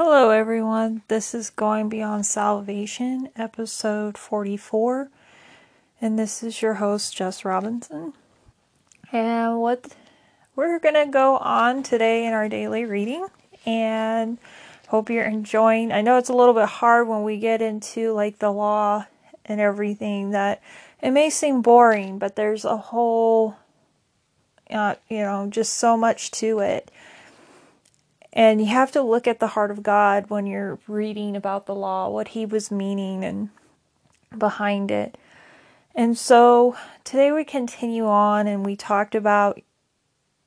[0.00, 1.02] Hello, everyone.
[1.08, 5.10] This is Going Beyond Salvation, episode 44.
[6.00, 8.12] And this is your host, Jess Robinson.
[9.10, 9.96] And what
[10.54, 13.26] we're going to go on today in our daily reading.
[13.66, 14.38] And
[14.86, 15.90] hope you're enjoying.
[15.90, 19.04] I know it's a little bit hard when we get into like the law
[19.46, 20.62] and everything that
[21.02, 23.56] it may seem boring, but there's a whole,
[24.70, 26.88] uh, you know, just so much to it
[28.38, 31.74] and you have to look at the heart of God when you're reading about the
[31.74, 33.48] law, what he was meaning and
[34.38, 35.18] behind it.
[35.92, 39.60] And so today we continue on and we talked about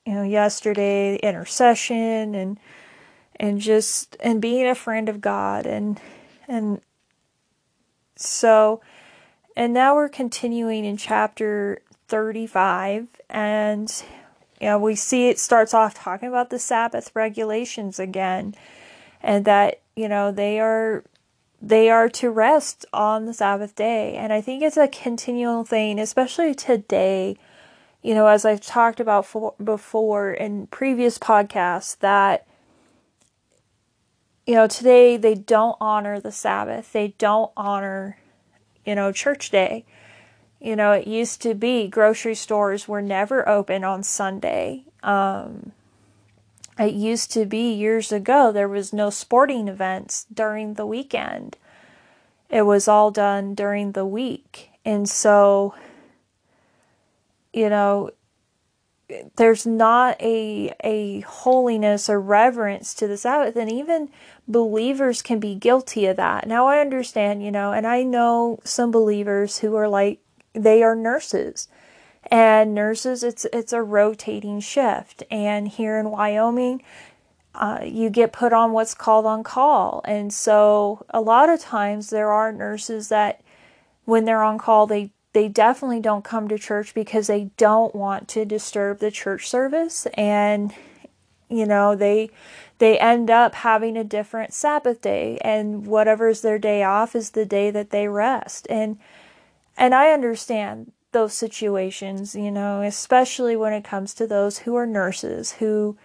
[0.06, 2.58] you know yesterday intercession and
[3.36, 6.00] and just and being a friend of God and
[6.48, 6.80] and
[8.16, 8.80] so
[9.54, 14.02] and now we're continuing in chapter 35 and
[14.62, 18.54] you we see it starts off talking about the Sabbath regulations again,
[19.20, 21.02] and that you know they are
[21.60, 25.98] they are to rest on the Sabbath day, and I think it's a continual thing,
[25.98, 27.36] especially today.
[28.02, 32.46] You know, as I've talked about for, before in previous podcasts, that
[34.46, 38.18] you know today they don't honor the Sabbath, they don't honor
[38.86, 39.84] you know church day
[40.62, 44.84] you know, it used to be grocery stores were never open on Sunday.
[45.02, 45.72] Um,
[46.78, 51.56] it used to be years ago, there was no sporting events during the weekend.
[52.48, 54.70] It was all done during the week.
[54.84, 55.74] And so,
[57.52, 58.10] you know,
[59.36, 64.08] there's not a a holiness or reverence to the Sabbath, and even
[64.48, 66.46] believers can be guilty of that.
[66.46, 70.21] Now I understand, you know, and I know some believers who are like
[70.52, 71.68] they are nurses.
[72.30, 75.22] And nurses it's it's a rotating shift.
[75.30, 76.82] And here in Wyoming
[77.54, 82.08] uh, you get put on what's called on call and so a lot of times
[82.08, 83.42] there are nurses that
[84.06, 88.28] when they're on call they they definitely don't come to church because they don't want
[88.28, 90.06] to disturb the church service.
[90.14, 90.74] And
[91.48, 92.30] you know they
[92.78, 95.38] they end up having a different sabbath day.
[95.42, 98.66] And whatever's their day off is the day that they rest.
[98.68, 98.98] And
[99.76, 104.86] and I understand those situations, you know, especially when it comes to those who are
[104.86, 105.96] nurses, who,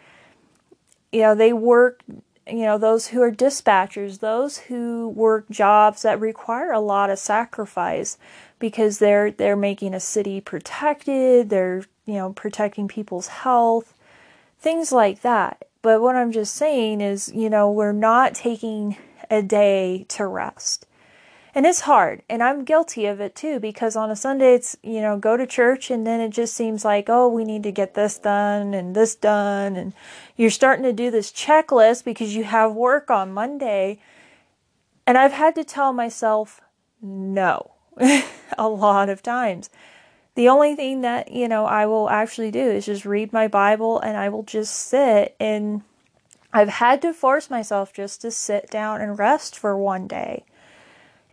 [1.12, 2.02] you know, they work,
[2.46, 7.20] you know, those who are dispatchers, those who work jobs that require a lot of
[7.20, 8.18] sacrifice
[8.60, 13.94] because they're they're making a city protected, they're, you know, protecting people's health,
[14.60, 15.68] things like that.
[15.82, 18.98] But what I'm just saying is, you know, we're not taking
[19.30, 20.86] a day to rest
[21.58, 25.02] and it's hard and i'm guilty of it too because on a sunday it's you
[25.02, 27.96] know go to church and then it just seems like oh we need to get
[27.96, 29.92] this done and this done and
[30.36, 34.00] you're starting to do this checklist because you have work on monday.
[35.08, 36.62] And i've had to tell myself
[37.02, 37.72] no
[38.58, 39.72] a lot of times.
[40.36, 44.00] The only thing that you know i will actually do is just read my bible
[44.00, 45.82] and i will just sit and
[46.54, 50.46] i've had to force myself just to sit down and rest for one day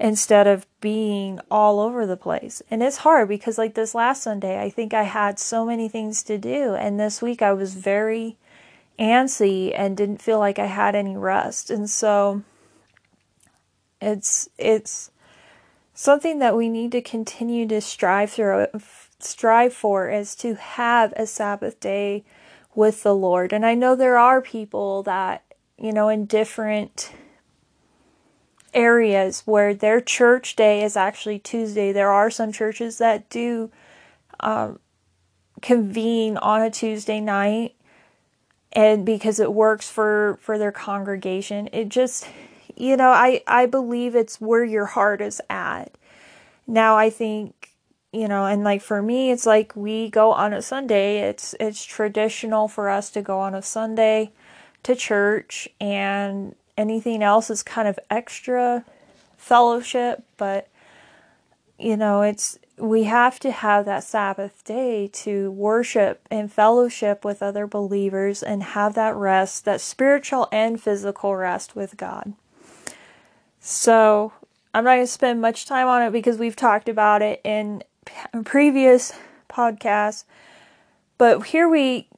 [0.04, 2.60] instead of being all over the place.
[2.70, 6.22] And it's hard because, like this last Sunday, I think I had so many things
[6.24, 6.74] to do.
[6.74, 8.36] And this week I was very
[8.98, 11.70] antsy and didn't feel like I had any rest.
[11.70, 12.42] And so
[13.98, 15.10] it's, it's,
[15.96, 18.66] something that we need to continue to strive through
[19.20, 22.24] strive for is to have a sabbath day
[22.74, 25.44] with the lord and i know there are people that
[25.78, 27.12] you know in different
[28.74, 31.92] areas where their church day is actually Tuesday.
[31.92, 33.70] There are some churches that do
[34.40, 34.78] um,
[35.62, 37.74] convene on a Tuesday night,
[38.72, 42.28] and because it works for for their congregation, it just
[42.76, 45.96] you know I I believe it's where your heart is at.
[46.66, 47.70] Now I think
[48.12, 51.20] you know and like for me it's like we go on a Sunday.
[51.20, 54.32] It's it's traditional for us to go on a Sunday
[54.82, 58.84] to church and anything else is kind of extra
[59.36, 60.68] fellowship, but
[61.78, 67.42] you know, it's we have to have that Sabbath day to worship and fellowship with
[67.42, 72.32] other believers and have that rest, that spiritual and physical rest with God.
[73.60, 74.32] So,
[74.72, 77.84] I'm not going to spend much time on it because we've talked about it in
[78.44, 79.12] previous
[79.48, 80.24] podcasts.
[81.16, 82.08] But here we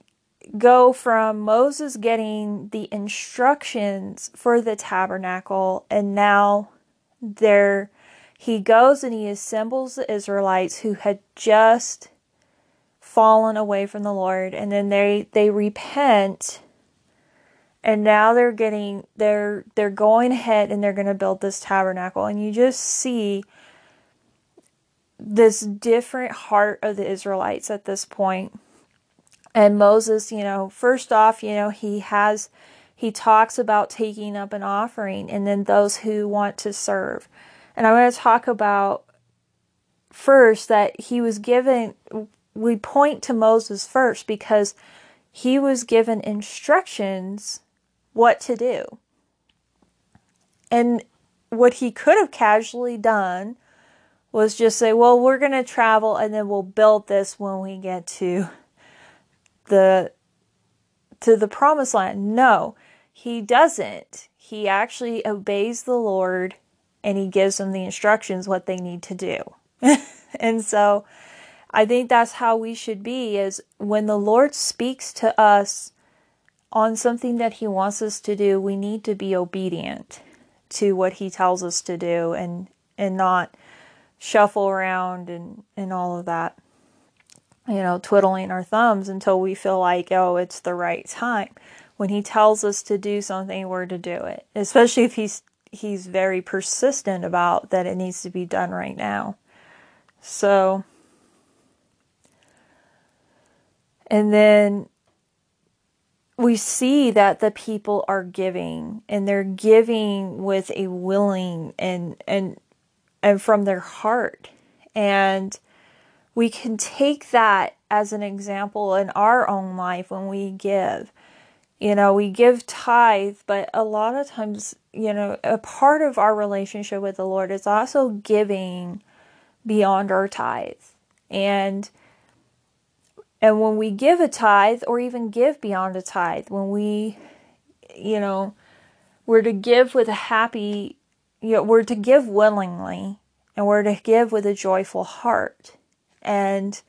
[0.57, 6.69] go from Moses getting the instructions for the tabernacle and now
[7.21, 7.91] there
[8.39, 12.09] he goes and he assembles the Israelites who had just
[13.01, 16.61] fallen away from the Lord and then they they repent
[17.83, 22.27] and now they're getting they're they're going ahead and they're going to build this tabernacle
[22.27, 23.43] and you just see
[25.19, 28.59] this different heart of the Israelites at this point.
[29.57, 32.51] And Moses, you know, first off, you know, he has
[32.95, 37.27] he talks about taking up an offering and then those who want to serve.
[37.75, 39.05] And I want to talk about
[40.11, 41.95] first that he was given
[42.53, 44.75] we point to Moses first because
[45.33, 47.61] he was given instructions
[48.13, 48.85] what to do.
[50.71, 51.03] And
[51.49, 53.57] what he could have casually done
[54.33, 57.79] was just say, well, we're going to travel and then we'll build this when we
[57.79, 58.51] get to
[59.67, 60.13] the
[61.21, 62.35] to the promised land.
[62.35, 62.77] No,
[63.13, 64.29] he doesn't.
[64.37, 66.57] He actually obeys the Lord
[67.03, 69.39] and he gives them the instructions what they need to do.
[70.41, 71.05] and so
[71.71, 75.93] I think that's how we should be is when the Lord speaks to us
[76.73, 80.21] on something that he wants us to do, we need to be obedient
[80.69, 83.55] to what he tells us to do and and not
[84.19, 86.59] shuffle around and and all of that.
[87.69, 91.51] You know, twiddling our thumbs until we feel like, oh, it's the right time.
[91.97, 94.47] When he tells us to do something, we're to do it.
[94.55, 95.43] Especially if he's
[95.73, 99.37] he's very persistent about that it needs to be done right now.
[100.21, 100.85] So
[104.07, 104.89] and then
[106.37, 112.59] we see that the people are giving and they're giving with a willing and and
[113.23, 114.51] and from their heart
[114.95, 115.59] and
[116.37, 121.13] we can take that as an example in our own life when we give
[121.81, 126.19] you know we give tithe but a lot of times you know a part of
[126.19, 129.03] our relationship with the lord is also giving
[129.67, 130.73] beyond our tithe
[131.29, 131.91] and
[133.41, 137.19] and when we give a tithe or even give beyond a tithe, when we,
[137.95, 138.55] you know,
[139.27, 140.97] we're to give with a happy,
[141.41, 143.19] you know, we're to give willingly
[143.57, 145.76] and we're to give with a joyful heart.
[146.27, 146.81] And,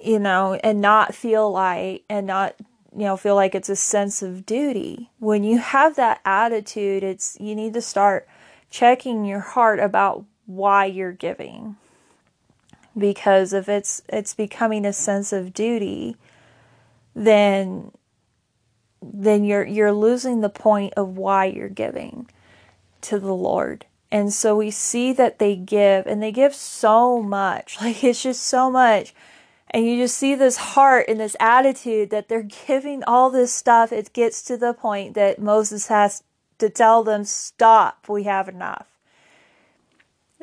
[0.00, 2.54] you know, and not feel like, and not,
[2.96, 5.10] you know, feel like it's a sense of duty.
[5.18, 8.28] When you have that attitude, it's, you need to start
[8.70, 11.76] checking your heart about why you're giving
[12.96, 16.16] because if it's it's becoming a sense of duty
[17.14, 17.90] then
[19.02, 22.28] then you're you're losing the point of why you're giving
[23.00, 23.84] to the Lord.
[24.12, 27.78] And so we see that they give and they give so much.
[27.80, 29.12] Like it's just so much.
[29.70, 33.90] And you just see this heart and this attitude that they're giving all this stuff.
[33.90, 36.22] It gets to the point that Moses has
[36.58, 38.86] to tell them, stop, we have enough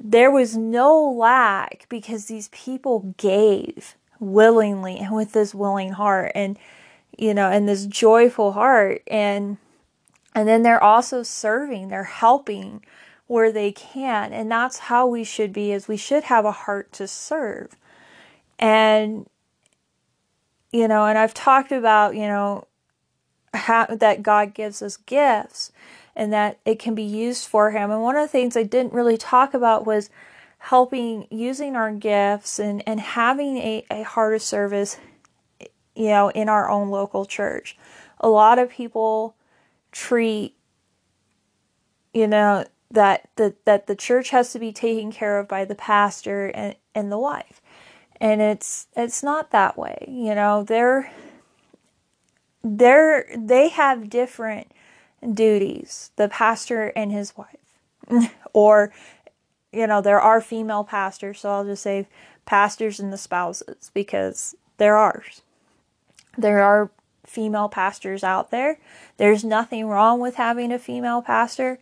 [0.02, 6.58] there was no lack because these people gave willingly and with this willing heart and
[7.18, 9.58] you know and this joyful heart and
[10.36, 12.84] and then they're also serving they're helping
[13.30, 16.92] where they can and that's how we should be is we should have a heart
[16.92, 17.76] to serve
[18.58, 19.28] and
[20.72, 22.66] you know and i've talked about you know
[23.54, 25.72] how that god gives us gifts
[26.20, 27.90] and that it can be used for him.
[27.92, 30.10] And one of the things I didn't really talk about was
[30.58, 34.98] helping using our gifts and, and having a, a heart of service,
[35.96, 37.78] you know, in our own local church.
[38.20, 39.34] A lot of people
[39.94, 40.56] treat,
[42.14, 45.76] you know, that the, that the church has to be taken care of by the
[45.76, 47.62] pastor and, and the wife.
[48.22, 50.04] And it's it's not that way.
[50.06, 51.10] You know, they're
[52.62, 54.72] they're they have different
[55.34, 58.32] duties, the pastor and his wife.
[58.54, 58.92] or,
[59.72, 62.08] you know, there are female pastors, so I'll just say
[62.46, 65.24] pastors and the spouses because there are.
[66.38, 66.90] There are
[67.26, 68.80] female pastors out there.
[69.18, 71.80] There's nothing wrong with having a female pastor.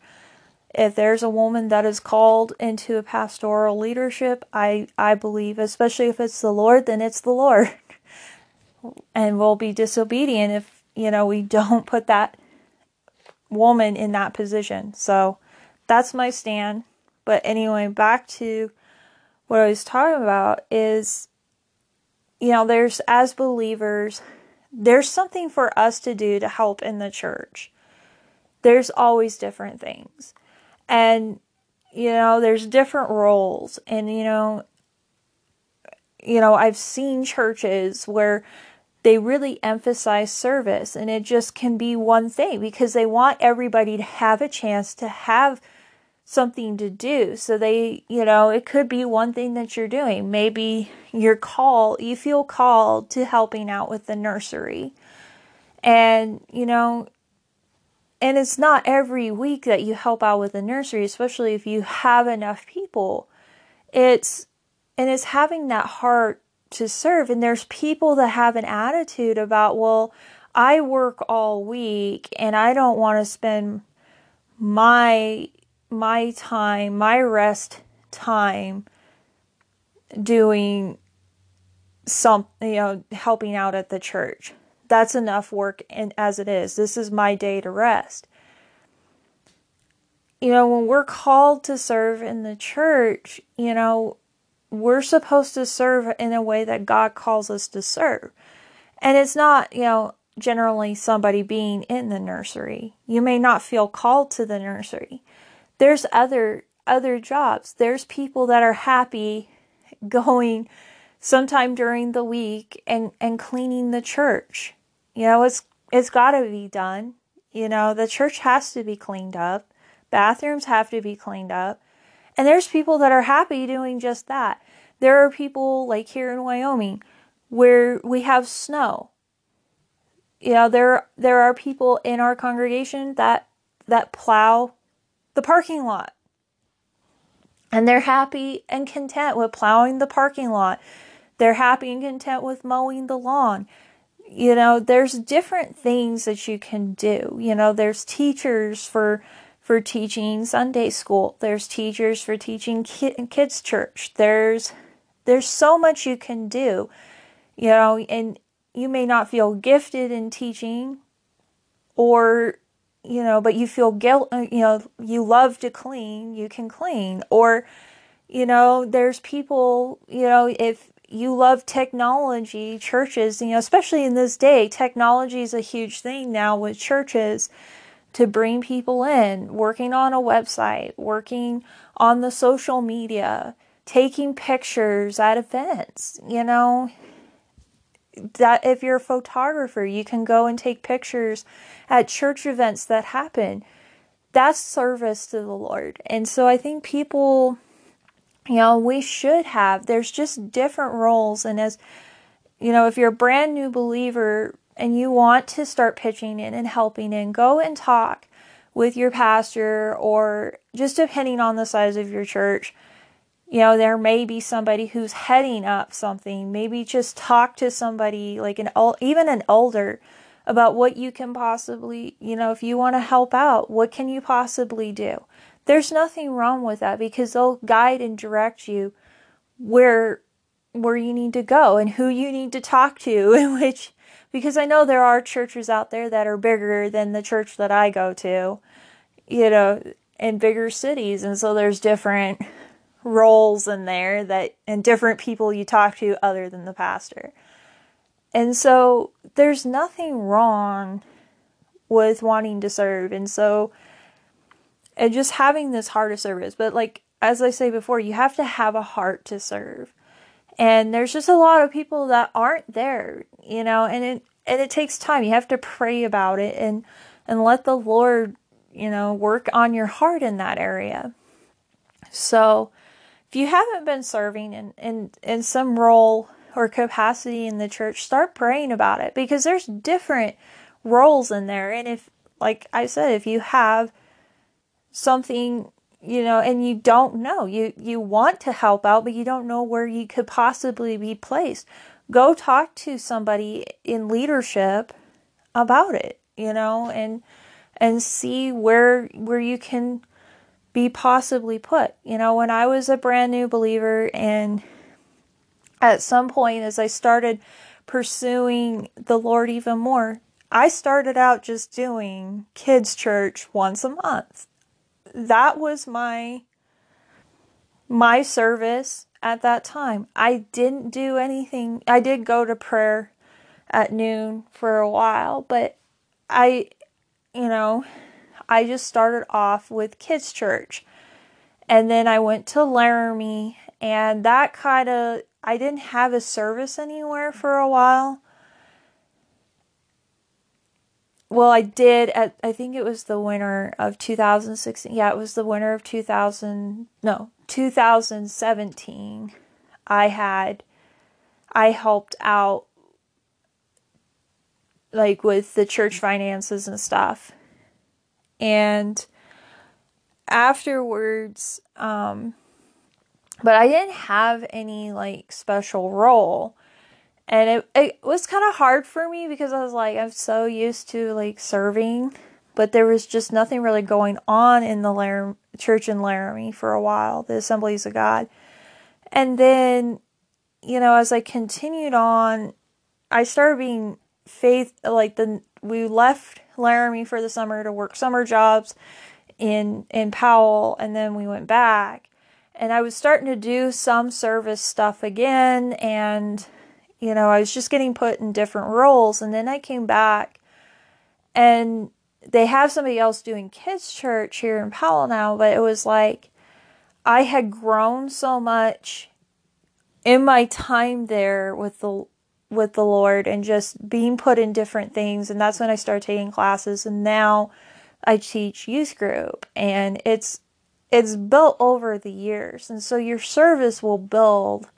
[0.74, 6.08] If there's a woman that is called into a pastoral leadership, I, I believe, especially
[6.08, 7.74] if it's the Lord, then it's the Lord.
[9.16, 12.38] and we'll be disobedient if, you know, we don't put that
[13.50, 14.94] woman in that position.
[14.94, 15.38] So
[15.88, 16.84] that's my stand.
[17.26, 18.72] But anyway, back to
[19.48, 21.30] what I was talking about is,
[22.40, 24.22] you know, there's, as believers,
[24.72, 27.72] there's something for us to do to help in the church.
[28.62, 30.34] There's always different things.
[30.88, 31.40] And,
[31.94, 33.80] you know, there's different roles.
[33.88, 34.64] And, you know,
[36.24, 38.44] you know, I've seen churches where
[39.04, 43.96] they really emphasize service and it just can be one thing because they want everybody
[43.96, 45.62] to have a chance to have
[46.26, 47.38] something to do.
[47.38, 50.30] So they, you know, it could be one thing that you're doing.
[50.30, 54.92] Maybe you're called, you feel called to helping out with the nursery.
[55.82, 57.08] And, you know,
[58.22, 61.82] and it's not every week that you help out with the nursery, especially if you
[61.82, 63.28] have enough people.
[63.94, 64.48] It's,
[64.98, 67.30] and it's having that heart to serve.
[67.30, 70.14] And there's people that have an attitude about, well,
[70.56, 73.82] I work all week and I don't want to spend
[74.58, 75.50] my
[75.90, 77.82] my time, my rest
[78.12, 78.86] time
[80.22, 80.98] doing
[82.06, 84.54] some, you know, helping out at the church.
[84.88, 86.76] That's enough work and as it is.
[86.76, 88.28] This is my day to rest.
[90.40, 94.18] You know, when we're called to serve in the church, you know,
[94.70, 98.32] we're supposed to serve in a way that God calls us to serve.
[99.00, 102.96] And it's not, you know, generally somebody being in the nursery.
[103.06, 105.24] You may not feel called to the nursery.
[105.78, 107.74] There's other other jobs.
[107.74, 109.50] There's people that are happy
[110.08, 110.70] going
[111.20, 114.74] sometime during the week and and cleaning the church.
[115.18, 117.16] You know, it's it's got to be done.
[117.52, 119.72] You know, the church has to be cleaned up.
[120.12, 121.82] Bathrooms have to be cleaned up.
[122.38, 124.62] And there's people that are happy doing just that.
[125.00, 127.02] There are people like here in Wyoming
[127.50, 129.10] where we have snow
[130.40, 133.48] you know there there are people in our congregation that
[133.88, 134.74] that plow
[135.34, 136.14] the parking lot
[137.72, 140.80] and they're happy and content with plowing the parking lot
[141.38, 143.68] they're happy and content with mowing the lawn
[144.30, 147.38] you know there's different things that you can do.
[147.40, 149.24] You know there's teachers for
[149.62, 151.36] for teaching sunday school.
[151.40, 154.14] There's teachers for teaching kids church.
[154.16, 154.74] There's
[155.26, 156.90] there's so much you can do.
[157.56, 158.40] You know and
[158.74, 161.00] you may not feel gifted in teaching
[161.96, 162.60] or
[163.04, 166.70] you know but you feel guilt uh, you know you love to clean you can
[166.70, 167.24] clean.
[167.30, 167.66] Or
[168.28, 174.14] you know there's people you know if you love technology churches you know especially in
[174.14, 177.50] this day technology is a huge thing now with churches
[178.14, 181.64] to bring people in working on a website working
[181.98, 186.90] on the social media taking pictures at events you know
[188.36, 191.46] that if you're a photographer, you can go and take pictures
[191.90, 193.64] at church events that happen.
[194.32, 196.00] That's service to the Lord.
[196.06, 197.58] And so I think people,
[198.48, 201.46] you know, we should have, there's just different roles.
[201.46, 201.78] And as,
[202.60, 206.54] you know, if you're a brand new believer and you want to start pitching in
[206.54, 208.28] and helping in, go and talk
[208.74, 212.74] with your pastor or just depending on the size of your church.
[213.50, 216.52] You know there may be somebody who's heading up something.
[216.52, 220.02] Maybe just talk to somebody like an even an elder
[220.46, 224.08] about what you can possibly you know if you want to help out what can
[224.10, 225.24] you possibly do
[225.68, 228.94] there's nothing wrong with that because they'll guide and direct you
[229.58, 230.22] where
[230.74, 233.94] where you need to go and who you need to talk to and which
[234.32, 237.72] because I know there are churches out there that are bigger than the church that
[237.72, 238.60] I go to
[239.28, 239.82] you know
[240.20, 242.42] in bigger cities and so there's different
[243.08, 247.32] roles in there that and different people you talk to other than the pastor.
[248.34, 251.02] And so there's nothing wrong
[251.90, 253.12] with wanting to serve.
[253.12, 253.72] And so
[254.98, 256.56] and just having this heart of service.
[256.56, 259.94] But like as I say before, you have to have a heart to serve.
[260.60, 264.60] And there's just a lot of people that aren't there, you know, and it and
[264.60, 265.24] it takes time.
[265.24, 266.84] You have to pray about it and
[267.28, 268.36] and let the Lord,
[268.74, 271.14] you know, work on your heart in that area.
[272.12, 272.72] So
[273.30, 278.04] if you haven't been serving in, in, in some role or capacity in the church,
[278.04, 280.36] start praying about it because there's different
[280.84, 281.74] roles in there.
[281.74, 283.92] And if, like I said, if you have
[284.98, 289.24] something, you know, and you don't know, you, you want to help out, but you
[289.24, 291.68] don't know where you could possibly be placed,
[292.10, 294.92] go talk to somebody in leadership
[295.54, 297.22] about it, you know, and,
[297.78, 300.02] and see where, where you can
[300.74, 301.94] be possibly put.
[302.04, 304.64] You know, when I was a brand new believer, and
[305.80, 307.40] at some point as I started
[307.86, 314.48] pursuing the Lord even more, I started out just doing kids' church once a month.
[315.14, 316.44] That was my
[317.90, 320.08] my service at that time.
[320.16, 321.84] I didn't do anything.
[321.88, 323.12] I did go to prayer
[323.70, 325.78] at noon for a while, but
[326.30, 326.70] I
[327.34, 327.86] you know,
[328.50, 330.86] I just started off with kids' church.
[331.70, 336.80] And then I went to Laramie, and that kind of, I didn't have a service
[336.80, 338.22] anywhere for a while.
[341.30, 344.94] Well, I did at, I think it was the winter of 2016.
[344.94, 349.34] Yeah, it was the winter of 2000, no, 2017.
[349.86, 350.64] I had,
[351.52, 352.66] I helped out
[354.94, 357.32] like with the church finances and stuff.
[358.40, 359.06] And
[360.30, 362.36] afterwards, um,
[363.44, 366.56] but I didn't have any like special role.
[367.28, 370.46] And it, it was kind of hard for me because I was like, I'm so
[370.46, 372.14] used to like serving,
[372.56, 376.82] but there was just nothing really going on in the church in Laramie for a
[376.82, 378.30] while, the Assemblies of God.
[379.12, 380.00] And then,
[380.64, 382.54] you know, as I continued on,
[383.12, 388.24] I started being faith, like the, we left Laramie for the summer to work summer
[388.24, 388.74] jobs
[389.38, 392.08] in, in Powell, and then we went back
[392.60, 396.46] and I was starting to do some service stuff again and
[397.00, 400.40] you know, I was just getting put in different roles and then I came back
[401.36, 401.92] and
[402.28, 406.30] they have somebody else doing kids church here in Powell now, but it was like
[407.06, 409.10] I had grown so much
[410.04, 412.06] in my time there with the
[412.50, 416.06] with the Lord and just being put in different things and that's when I started
[416.06, 417.52] taking classes and now
[418.06, 420.40] I teach youth group and it's
[420.92, 422.70] it's built over the years.
[422.70, 424.70] And so your service will build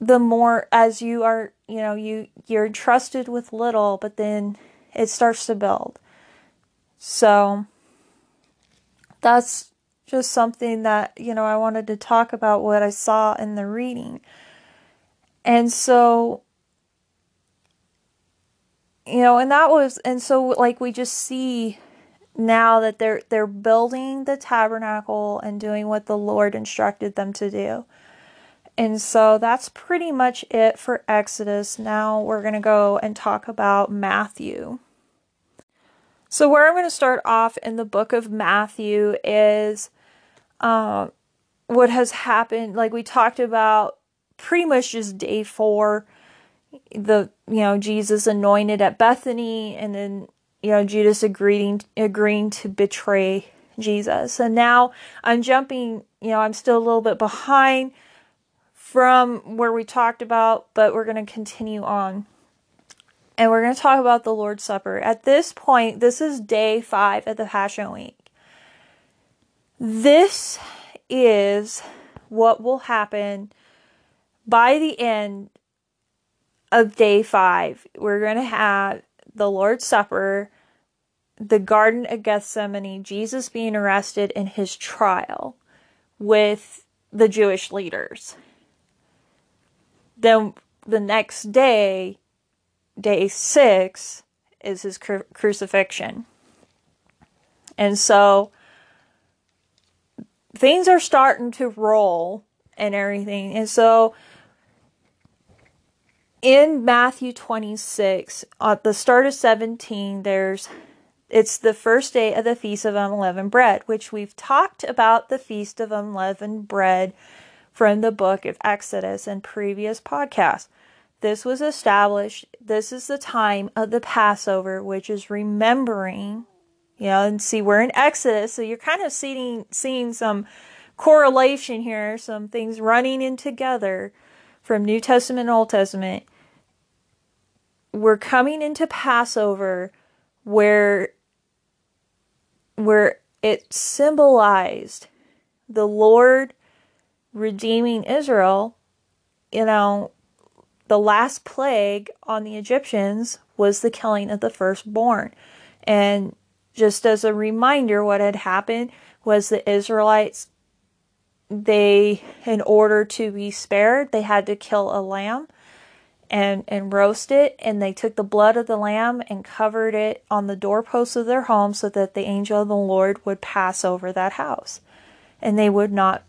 [0.00, 4.56] the more as you are, you know, you you're trusted with little, but then
[4.94, 5.98] it starts to build.
[6.98, 7.66] So
[9.20, 9.72] that's
[10.06, 13.66] just something that, you know, I wanted to talk about what I saw in the
[13.66, 14.20] reading.
[15.44, 16.42] And so
[19.08, 21.78] you know, and that was and so like we just see
[22.36, 27.50] now that they're they're building the tabernacle and doing what the Lord instructed them to
[27.50, 27.84] do.
[28.78, 31.80] And so that's pretty much it for Exodus.
[31.80, 34.78] Now we're going to go and talk about Matthew.
[36.28, 39.90] So, where I'm going to start off in the book of Matthew is
[40.60, 41.08] uh,
[41.66, 42.76] what has happened.
[42.76, 43.98] Like we talked about
[44.36, 46.06] pretty much just day four,
[46.94, 50.28] the, you know, Jesus anointed at Bethany, and then
[50.62, 53.46] you know, Judas agreeing agreeing to betray
[53.78, 54.38] Jesus.
[54.38, 54.92] And now
[55.24, 57.92] I'm jumping, you know, I'm still a little bit behind
[58.90, 62.24] from where we talked about, but we're going to continue on.
[63.36, 64.98] And we're going to talk about the Lord's Supper.
[64.98, 68.16] At this point, this is day 5 of the Passion Week.
[69.78, 70.58] This
[71.10, 71.82] is
[72.30, 73.52] what will happen
[74.46, 75.50] by the end
[76.72, 77.86] of day 5.
[77.98, 79.02] We're going to have
[79.34, 80.50] the Lord's Supper,
[81.38, 85.56] the Garden of Gethsemane, Jesus being arrested, and his trial
[86.18, 88.34] with the Jewish leaders.
[90.18, 90.54] Then
[90.86, 92.18] the next day,
[93.00, 94.24] day six,
[94.62, 96.26] is his cru- crucifixion.
[97.76, 98.50] And so
[100.56, 102.44] things are starting to roll
[102.76, 103.54] and everything.
[103.54, 104.14] And so
[106.42, 110.68] in Matthew 26, at the start of 17, there's
[111.28, 115.38] it's the first day of the Feast of Unleavened Bread, which we've talked about the
[115.38, 117.12] Feast of Unleavened Bread
[117.78, 120.66] from the book of Exodus and previous podcasts.
[121.20, 126.44] This was established, this is the time of the Passover, which is remembering,
[126.96, 130.44] you know, and see, we're in Exodus, so you're kind of seeing, seeing some
[130.96, 134.12] correlation here, some things running in together
[134.60, 136.24] from New Testament and Old Testament,
[137.92, 139.92] we're coming into Passover
[140.42, 141.10] where
[142.74, 145.06] where it symbolized
[145.68, 146.54] the Lord
[147.32, 148.76] redeeming Israel,
[149.52, 150.10] you know,
[150.88, 155.34] the last plague on the Egyptians was the killing of the firstborn.
[155.84, 156.34] And
[156.74, 158.90] just as a reminder, what had happened
[159.24, 160.48] was the Israelites
[161.50, 165.48] they in order to be spared they had to kill a lamb
[166.30, 170.22] and and roast it and they took the blood of the lamb and covered it
[170.30, 173.82] on the doorposts of their home so that the angel of the lord would pass
[173.82, 174.82] over that house
[175.40, 176.22] and they would not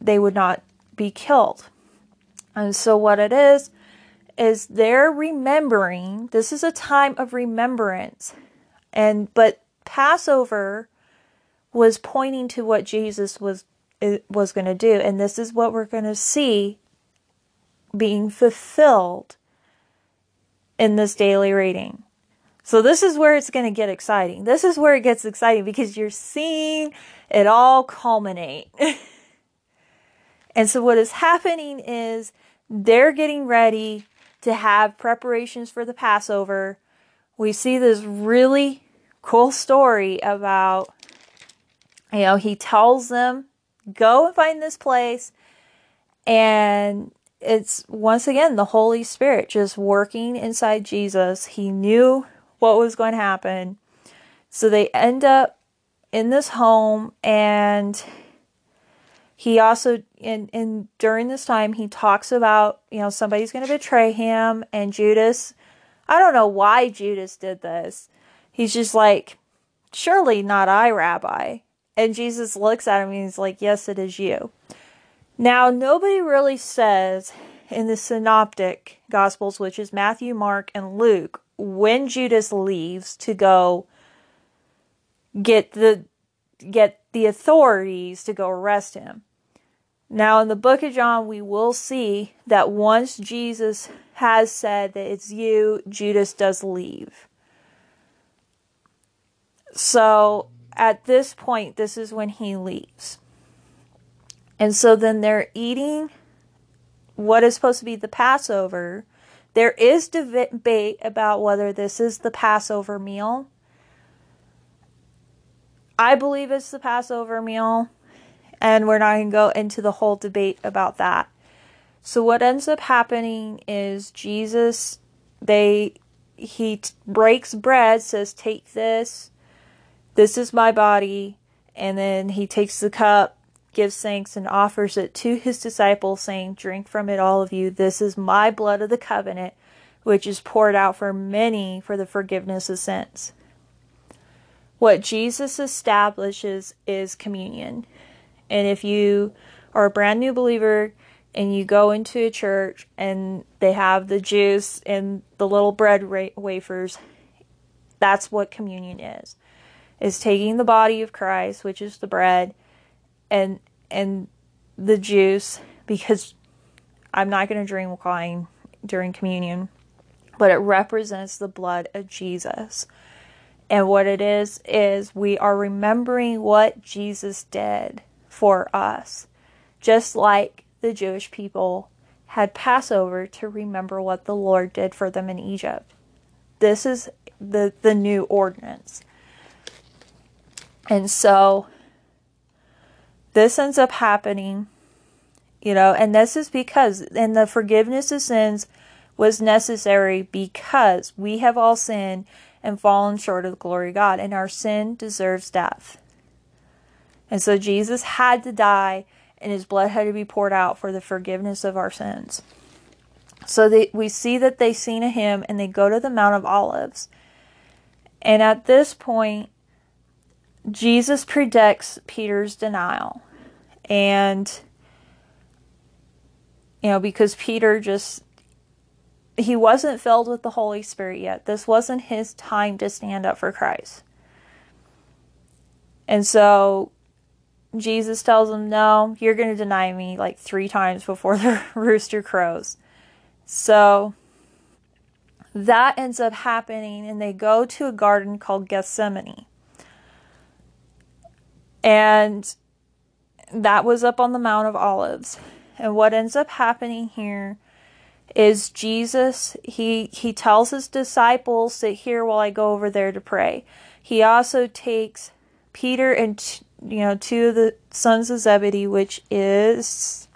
[0.00, 0.62] they would not
[0.96, 1.68] be killed
[2.54, 3.70] and so what it is
[4.38, 8.34] is they're remembering this is a time of remembrance
[8.92, 10.88] and but passover
[11.72, 13.64] was pointing to what Jesus was
[14.28, 16.78] was going to do and this is what we're going to see
[17.96, 19.36] being fulfilled
[20.78, 22.02] in this daily reading.
[22.62, 24.44] So this is where it's going to get exciting.
[24.44, 26.92] This is where it gets exciting because you're seeing
[27.28, 28.68] it all culminate.
[30.60, 32.32] and so what is happening is
[32.68, 34.04] they're getting ready
[34.42, 36.76] to have preparations for the Passover.
[37.38, 38.82] We see this really
[39.22, 40.92] cool story about
[42.12, 43.46] you know, he tells them,
[43.90, 45.32] go and find this place.
[46.26, 51.46] And it's once again the Holy Spirit just working inside Jesus.
[51.46, 52.26] He knew
[52.58, 53.78] what was going to happen.
[54.50, 55.58] So they end up
[56.12, 58.04] in this home and
[59.40, 63.72] he also in in during this time he talks about, you know, somebody's going to
[63.72, 65.54] betray him and Judas
[66.10, 68.08] I don't know why Judas did this.
[68.50, 69.38] He's just like,
[69.92, 71.58] Surely not I, Rabbi.
[71.96, 74.50] And Jesus looks at him and he's like, Yes, it is you.
[75.38, 77.32] Now, nobody really says
[77.70, 83.86] in the synoptic gospels, which is Matthew, Mark, and Luke, when Judas leaves to go
[85.40, 86.04] get the
[86.70, 89.22] get the authorities to go arrest him.
[90.10, 95.06] Now in the book of John we will see that once Jesus has said that
[95.06, 97.28] it's you, Judas does leave.
[99.72, 103.18] So at this point, this is when he leaves.
[104.58, 106.10] And so then they're eating
[107.14, 109.04] what is supposed to be the Passover.
[109.54, 113.46] There is debate about whether this is the Passover meal.
[115.98, 117.88] I believe it's the Passover meal,
[118.60, 121.28] and we're not going to go into the whole debate about that.
[122.02, 124.98] So what ends up happening is Jesus
[125.40, 125.94] they
[126.36, 129.30] he t- breaks bread, says take this.
[130.14, 131.36] This is my body,
[131.76, 133.36] and then he takes the cup,
[133.72, 137.70] gives thanks and offers it to his disciples saying, "Drink from it all of you.
[137.70, 139.54] This is my blood of the covenant,
[140.02, 143.32] which is poured out for many for the forgiveness of sins."
[144.78, 147.84] What Jesus establishes is communion.
[148.50, 149.32] And if you
[149.72, 150.92] are a brand new believer,
[151.34, 156.04] and you go into a church and they have the juice and the little bread
[156.04, 156.98] ra- wafers
[157.98, 159.36] that's what communion is.
[160.00, 162.54] Is taking the body of Christ which is the bread
[163.30, 163.60] and
[163.90, 164.28] and
[164.76, 166.34] the juice because
[167.12, 168.48] I'm not going to drink wine
[168.84, 169.68] during communion
[170.38, 172.86] but it represents the blood of Jesus.
[173.68, 178.02] And what it is is we are remembering what Jesus did
[178.40, 179.26] for us
[179.82, 181.90] just like the Jewish people
[182.28, 185.92] had Passover to remember what the Lord did for them in Egypt.
[186.58, 189.02] This is the, the new ordinance.
[190.88, 191.66] And so
[193.34, 194.68] this ends up happening,
[195.60, 198.66] you know, and this is because, and the forgiveness of sins
[199.18, 202.24] was necessary because we have all sinned
[202.62, 206.00] and fallen short of the glory of God, and our sin deserves death.
[207.30, 209.04] And so Jesus had to die
[209.38, 212.42] and his blood had to be poured out for the forgiveness of our sins.
[213.46, 216.34] So they, we see that they sing a hymn and they go to the Mount
[216.34, 217.08] of Olives.
[218.20, 219.48] And at this point,
[220.70, 223.22] Jesus predicts Peter's denial.
[223.86, 224.60] And,
[226.82, 228.22] you know, because Peter just,
[229.38, 231.46] he wasn't filled with the Holy Spirit yet.
[231.46, 234.02] This wasn't his time to stand up for Christ.
[236.06, 236.92] And so
[237.76, 242.22] Jesus tells him, No, you're going to deny me like three times before the rooster
[242.22, 242.76] crows.
[243.46, 244.14] So
[245.54, 249.46] that ends up happening, and they go to a garden called Gethsemane.
[251.82, 252.54] And
[253.52, 255.38] that was up on the Mount of Olives.
[255.78, 257.56] And what ends up happening here
[258.34, 263.20] is Jesus, he, he tells his disciples, Sit here while I go over there to
[263.20, 263.64] pray.
[264.00, 265.32] He also takes
[265.72, 270.28] Peter and you know, two of the sons of Zebedee, which is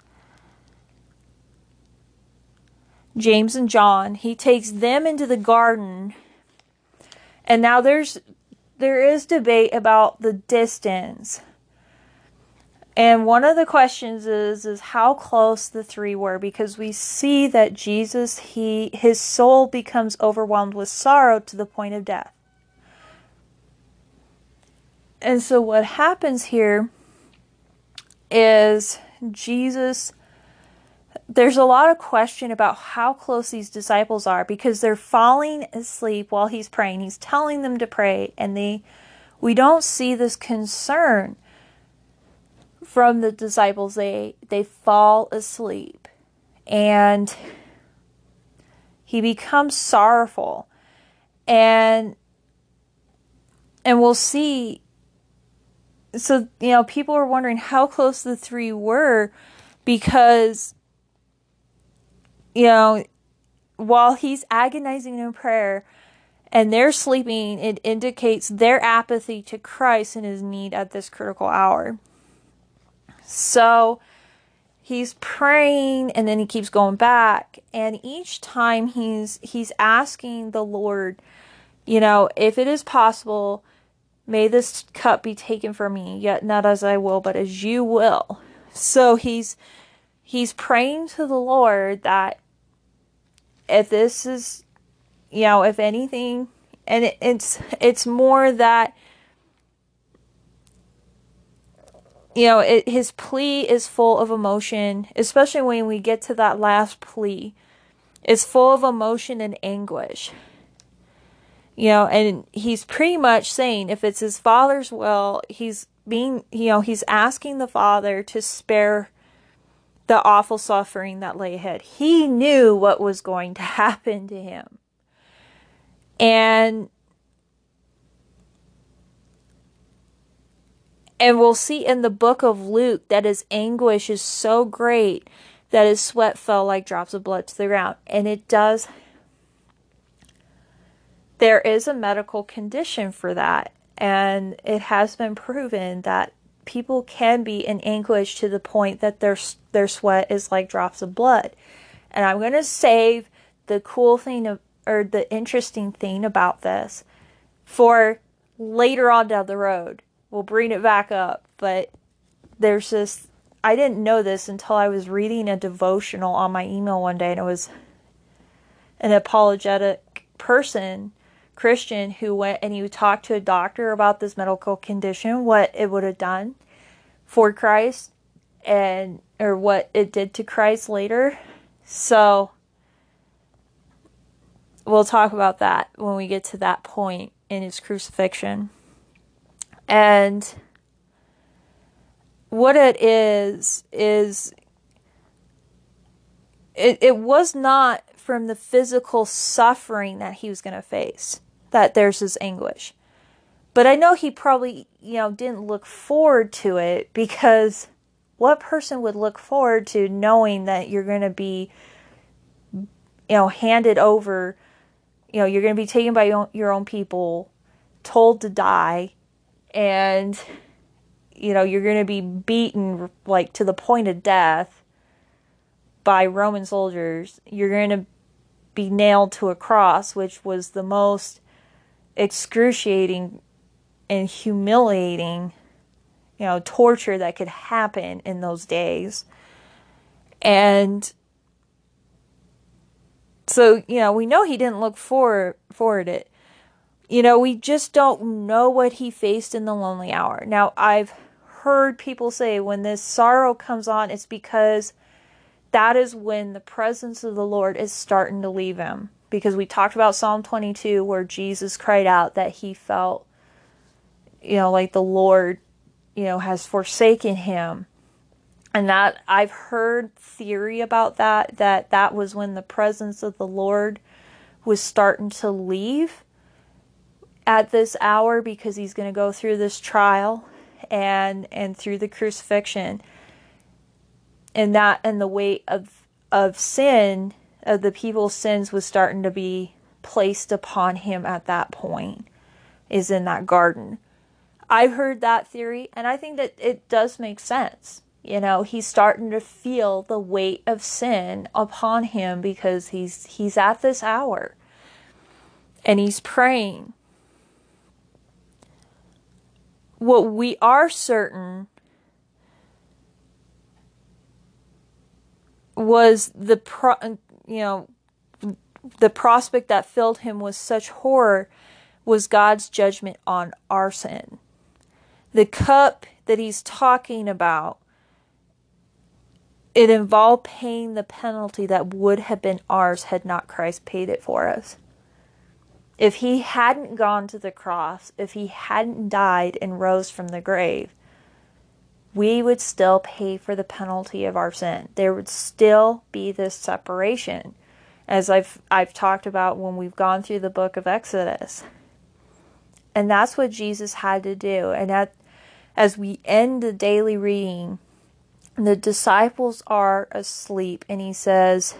[3.17, 4.15] James and John.
[4.15, 6.13] He takes them into the garden.
[7.45, 8.19] And now there's
[8.77, 11.41] there is debate about the distance.
[12.97, 17.47] And one of the questions is is how close the three were because we see
[17.47, 22.31] that Jesus he his soul becomes overwhelmed with sorrow to the point of death.
[25.25, 26.91] And so what happens here
[28.29, 28.99] is
[29.31, 30.13] Jesus
[31.27, 36.31] there's a lot of question about how close these disciples are because they're falling asleep
[36.31, 36.99] while he's praying.
[36.99, 38.83] He's telling them to pray and they
[39.41, 41.37] we don't see this concern
[42.83, 43.95] from the disciples.
[43.95, 46.07] They they fall asleep
[46.67, 47.35] and
[49.03, 50.67] he becomes sorrowful.
[51.47, 52.15] And
[53.83, 54.81] and we'll see
[56.17, 59.31] so you know people were wondering how close the three were
[59.83, 60.73] because
[62.53, 63.03] you know
[63.77, 65.85] while he's agonizing in prayer
[66.51, 71.47] and they're sleeping it indicates their apathy to christ and his need at this critical
[71.47, 71.97] hour.
[73.23, 73.99] So
[74.81, 77.59] he's praying and then he keeps going back.
[77.73, 81.21] And each time he's he's asking the lord
[81.85, 83.63] you know if it is possible
[84.27, 87.83] may this cup be taken from me yet not as i will but as you
[87.83, 88.39] will
[88.71, 89.55] so he's
[90.23, 92.39] he's praying to the lord that
[93.67, 94.63] if this is
[95.31, 96.47] you know if anything
[96.87, 98.95] and it, it's it's more that
[102.35, 106.59] you know, it, his plea is full of emotion, especially when we get to that
[106.59, 107.55] last plea.
[108.23, 110.31] It's full of emotion and anguish.
[111.75, 116.67] You know, and he's pretty much saying if it's his father's will, he's being, you
[116.67, 119.09] know, he's asking the father to spare
[120.07, 121.81] the awful suffering that lay ahead.
[121.81, 124.77] He knew what was going to happen to him.
[126.19, 126.89] And
[131.19, 135.29] And we'll see in the book of Luke that his anguish is so great
[135.69, 137.95] that his sweat fell like drops of blood to the ground.
[138.07, 138.87] And it does.
[141.37, 143.71] There is a medical condition for that.
[143.97, 146.33] And it has been proven that
[146.65, 149.37] people can be in anguish to the point that their,
[149.71, 151.55] their sweat is like drops of blood.
[152.11, 153.29] And I'm going to save
[153.67, 157.03] the cool thing of, or the interesting thing about this
[157.63, 158.19] for
[158.57, 160.01] later on down the road
[160.35, 161.45] we'll bring it back up.
[161.57, 161.89] But
[162.59, 163.27] there's this,
[163.63, 167.31] I didn't know this until I was reading a devotional on my email one day,
[167.31, 167.69] and it was
[168.99, 171.13] an apologetic person,
[171.55, 175.89] Christian, who went and he talked to a doctor about this medical condition, what it
[175.89, 176.55] would have done
[177.25, 178.11] for Christ,
[178.65, 181.39] and or what it did to Christ later.
[181.83, 182.51] So
[184.85, 188.69] we'll talk about that when we get to that point in his crucifixion.
[189.87, 190.55] And
[192.49, 194.53] what it is, is
[196.73, 201.41] it, it was not from the physical suffering that he was going to face
[201.75, 202.93] that there's this anguish.
[203.73, 207.89] But I know he probably, you know, didn't look forward to it because
[208.37, 211.69] what person would look forward to knowing that you're going to be,
[212.71, 212.87] you
[213.27, 214.55] know, handed over,
[215.33, 217.51] you know, you're going to be taken by your own people,
[218.03, 219.11] told to die,
[219.73, 220.39] and
[221.35, 224.81] you know you're going to be beaten like to the point of death
[226.05, 227.41] by Roman soldiers.
[227.45, 228.05] You're going to
[228.75, 231.41] be nailed to a cross, which was the most
[232.15, 233.41] excruciating
[234.09, 235.51] and humiliating,
[236.37, 239.25] you know, torture that could happen in those days.
[240.41, 241.11] And
[243.47, 246.29] so, you know, we know he didn't look for forward it
[247.09, 250.43] you know, we just don't know what he faced in the lonely hour.
[250.47, 251.13] Now, I've
[251.45, 254.93] heard people say when this sorrow comes on, it's because
[255.71, 259.09] that is when the presence of the Lord is starting to leave him.
[259.37, 263.27] Because we talked about Psalm 22 where Jesus cried out that he felt,
[264.41, 265.59] you know, like the Lord,
[266.15, 267.85] you know, has forsaken him.
[268.73, 273.47] And that I've heard theory about that, that that was when the presence of the
[273.47, 273.99] Lord
[274.65, 276.23] was starting to leave
[277.47, 280.45] at this hour because he's going to go through this trial
[280.89, 283.01] and and through the crucifixion
[284.53, 287.33] and that and the weight of of sin
[287.65, 292.27] of the people's sins was starting to be placed upon him at that point
[292.89, 293.97] is in that garden.
[294.69, 298.01] I've heard that theory and i think that it does make sense.
[298.23, 303.57] You know he's starting to feel the weight of sin upon him because he's he's
[303.57, 304.55] at this hour
[305.83, 306.93] and he's praying.
[309.97, 311.67] What we are certain
[315.75, 316.95] was the pro,
[317.47, 317.87] you know
[318.99, 321.49] the prospect that filled him with such horror
[322.03, 324.37] was God's judgment on our sin.
[325.33, 327.79] The cup that he's talking about
[329.73, 334.23] it involved paying the penalty that would have been ours had not Christ paid it
[334.23, 334.77] for us
[335.97, 340.41] if he hadn't gone to the cross, if he hadn't died and rose from the
[340.41, 340.93] grave,
[342.15, 344.89] we would still pay for the penalty of our sin.
[344.95, 347.53] There would still be this separation,
[348.07, 351.63] as I've I've talked about when we've gone through the book of Exodus.
[352.95, 354.71] And that's what Jesus had to do.
[354.71, 355.09] And
[355.75, 357.79] as we end the daily reading,
[358.57, 361.75] the disciples are asleep, and he says,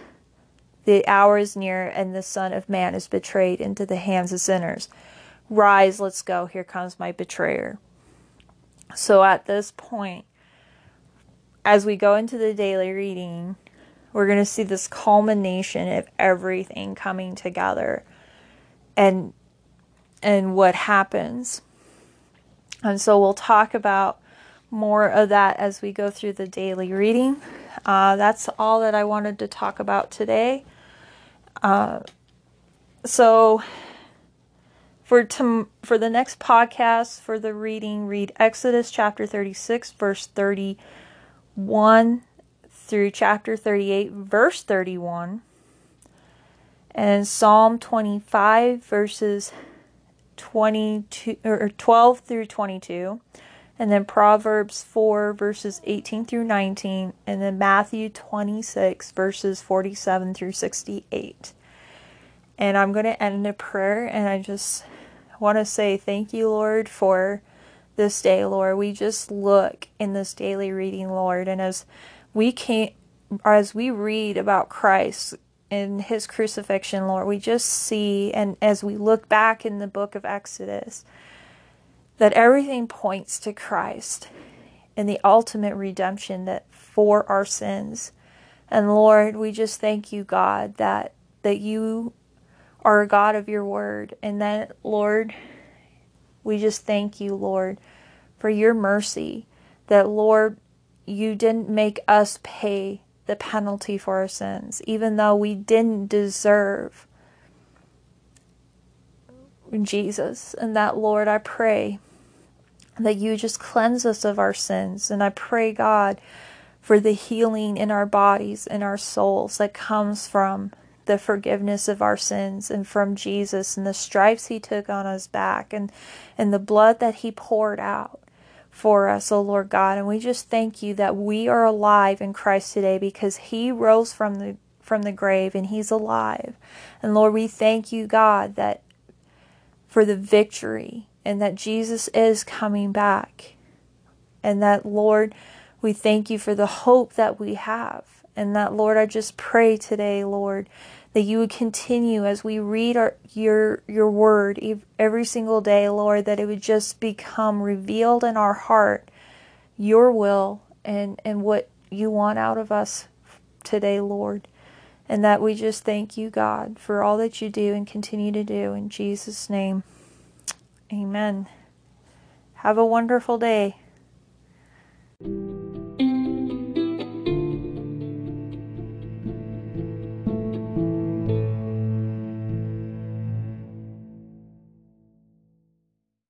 [0.84, 4.40] the hour is near, and the Son of Man is betrayed into the hands of
[4.40, 4.90] sinners.
[5.48, 6.44] Rise, let's go.
[6.44, 7.78] Here comes my betrayer.
[8.94, 10.25] So at this point,
[11.66, 13.56] as we go into the daily reading,
[14.12, 18.04] we're going to see this culmination of everything coming together
[18.96, 19.34] and
[20.22, 21.60] and what happens.
[22.82, 24.18] And so we'll talk about
[24.70, 27.42] more of that as we go through the daily reading.
[27.84, 30.64] Uh, that's all that I wanted to talk about today.
[31.62, 32.00] Uh,
[33.04, 33.62] so
[35.04, 40.28] for to, for the next podcast for the reading, read Exodus chapter 36 verse
[41.56, 42.22] 31
[42.68, 45.40] through chapter 38 verse 31
[46.94, 49.52] and Psalm 25 verses
[50.36, 53.20] 22 or 12 through 22
[53.78, 60.52] and then Proverbs 4 verses 18 through 19 and then Matthew 26 verses 47 through
[60.52, 61.52] 68.
[62.58, 64.84] And I'm going to end in a prayer and I just
[65.40, 67.40] want to say thank you Lord for
[67.96, 68.76] this day, Lord.
[68.76, 71.84] We just look in this daily reading, Lord, and as
[72.32, 72.90] we can
[73.44, 75.34] as we read about Christ
[75.68, 80.14] in his crucifixion, Lord, we just see and as we look back in the book
[80.14, 81.04] of Exodus
[82.18, 84.28] that everything points to Christ
[84.96, 88.12] and the ultimate redemption that for our sins.
[88.68, 92.12] And Lord, we just thank you, God, that that you
[92.82, 95.34] are a God of your word and that Lord,
[96.46, 97.78] we just thank you, Lord,
[98.38, 99.46] for your mercy.
[99.88, 100.58] That Lord,
[101.04, 107.06] you didn't make us pay the penalty for our sins, even though we didn't deserve
[109.82, 110.54] Jesus.
[110.54, 111.98] And that, Lord, I pray
[112.98, 115.10] that you just cleanse us of our sins.
[115.10, 116.20] And I pray, God,
[116.80, 120.72] for the healing in our bodies and our souls that comes from
[121.06, 125.26] the forgiveness of our sins and from Jesus and the stripes he took on his
[125.26, 125.90] back and,
[126.36, 128.20] and the blood that he poured out
[128.70, 129.96] for us, O oh Lord God.
[129.96, 134.12] And we just thank you that we are alive in Christ today because he rose
[134.12, 136.54] from the from the grave and he's alive.
[137.02, 138.82] And Lord, we thank you, God, that
[139.88, 143.56] for the victory and that Jesus is coming back.
[144.44, 145.34] And that, Lord,
[145.82, 148.15] we thank you for the hope that we have.
[148.36, 150.68] And that, Lord, I just pray today, Lord,
[151.14, 154.60] that you would continue as we read our, your your word
[154.98, 159.10] every single day, Lord, that it would just become revealed in our heart
[159.78, 163.08] your will and and what you want out of us
[163.64, 164.48] today, Lord.
[165.08, 168.42] And that we just thank you, God, for all that you do and continue to
[168.42, 169.84] do in Jesus' name.
[170.92, 171.46] Amen.
[172.54, 173.76] Have a wonderful day.